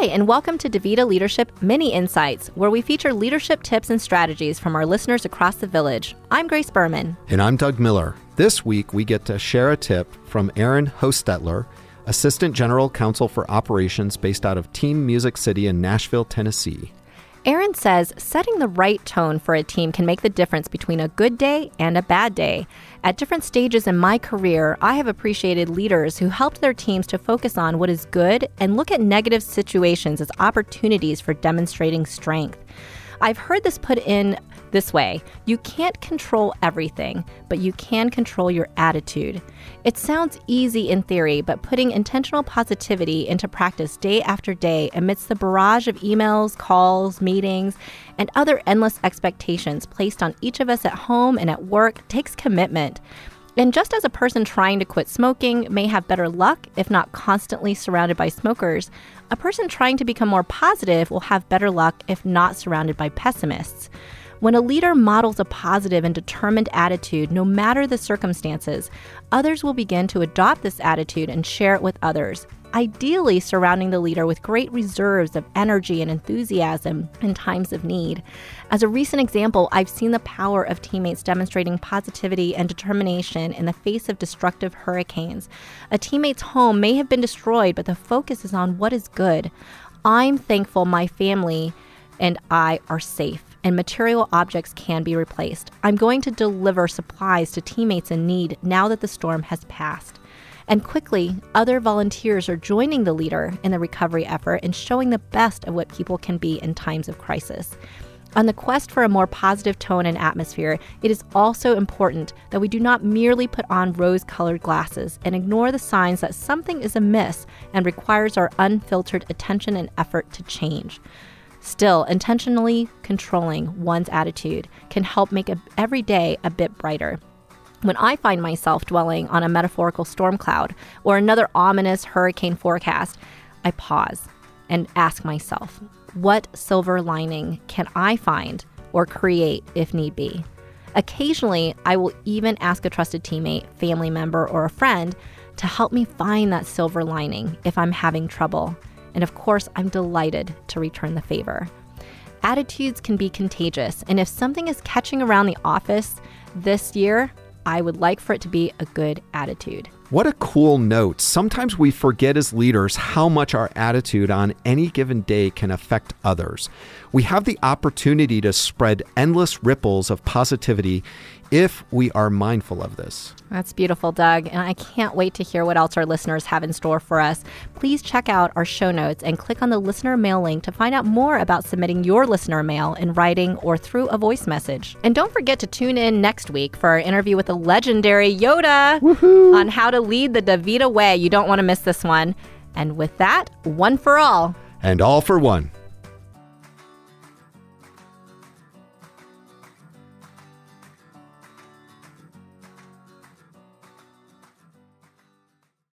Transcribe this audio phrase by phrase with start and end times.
[0.00, 4.56] Hi, and welcome to DaVita Leadership Mini Insights, where we feature leadership tips and strategies
[4.56, 6.14] from our listeners across the village.
[6.30, 7.16] I'm Grace Berman.
[7.26, 8.14] And I'm Doug Miller.
[8.36, 11.66] This week, we get to share a tip from Aaron Hostetler,
[12.06, 16.92] Assistant General Counsel for Operations based out of Team Music City in Nashville, Tennessee.
[17.48, 21.08] Aaron says setting the right tone for a team can make the difference between a
[21.08, 22.66] good day and a bad day.
[23.02, 27.16] At different stages in my career, I have appreciated leaders who helped their teams to
[27.16, 32.62] focus on what is good and look at negative situations as opportunities for demonstrating strength.
[33.20, 34.38] I've heard this put in
[34.70, 39.40] this way you can't control everything, but you can control your attitude.
[39.84, 45.28] It sounds easy in theory, but putting intentional positivity into practice day after day amidst
[45.28, 47.76] the barrage of emails, calls, meetings,
[48.18, 52.34] and other endless expectations placed on each of us at home and at work takes
[52.34, 53.00] commitment.
[53.58, 57.10] And just as a person trying to quit smoking may have better luck if not
[57.10, 58.88] constantly surrounded by smokers,
[59.32, 63.08] a person trying to become more positive will have better luck if not surrounded by
[63.08, 63.90] pessimists.
[64.40, 68.88] When a leader models a positive and determined attitude, no matter the circumstances,
[69.32, 73.98] others will begin to adopt this attitude and share it with others, ideally surrounding the
[73.98, 78.22] leader with great reserves of energy and enthusiasm in times of need.
[78.70, 83.66] As a recent example, I've seen the power of teammates demonstrating positivity and determination in
[83.66, 85.48] the face of destructive hurricanes.
[85.90, 89.50] A teammate's home may have been destroyed, but the focus is on what is good.
[90.04, 91.72] I'm thankful my family
[92.20, 95.70] and I are safe and material objects can be replaced.
[95.82, 100.18] I'm going to deliver supplies to teammates in need now that the storm has passed.
[100.68, 105.18] And quickly, other volunteers are joining the leader in the recovery effort and showing the
[105.18, 107.76] best of what people can be in times of crisis.
[108.36, 112.60] On the quest for a more positive tone and atmosphere, it is also important that
[112.60, 116.82] we do not merely put on rose colored glasses and ignore the signs that something
[116.82, 121.00] is amiss and requires our unfiltered attention and effort to change.
[121.60, 127.18] Still, intentionally controlling one's attitude can help make a, every day a bit brighter.
[127.82, 130.74] When I find myself dwelling on a metaphorical storm cloud
[131.04, 133.18] or another ominous hurricane forecast,
[133.64, 134.26] I pause
[134.68, 135.80] and ask myself,
[136.14, 140.44] what silver lining can I find or create if need be?
[140.94, 145.14] Occasionally, I will even ask a trusted teammate, family member, or a friend
[145.56, 148.76] to help me find that silver lining if I'm having trouble.
[149.14, 151.68] And of course, I'm delighted to return the favor.
[152.42, 156.20] Attitudes can be contagious, and if something is catching around the office
[156.54, 157.32] this year,
[157.66, 159.88] I would like for it to be a good attitude.
[160.10, 161.20] What a cool note.
[161.20, 166.14] Sometimes we forget as leaders how much our attitude on any given day can affect
[166.24, 166.70] others.
[167.12, 171.04] We have the opportunity to spread endless ripples of positivity
[171.50, 173.34] if we are mindful of this.
[173.50, 174.48] That's beautiful, Doug.
[174.48, 177.42] And I can't wait to hear what else our listeners have in store for us.
[177.74, 180.94] Please check out our show notes and click on the listener mail link to find
[180.94, 184.96] out more about submitting your listener mail in writing or through a voice message.
[185.02, 189.00] And don't forget to tune in next week for our interview with the legendary Yoda
[189.00, 189.54] Woo-hoo.
[189.54, 191.16] on how to lead the DaVita way.
[191.16, 192.34] You don't want to miss this one.
[192.74, 194.54] And with that, one for all.
[194.82, 195.70] And all for one.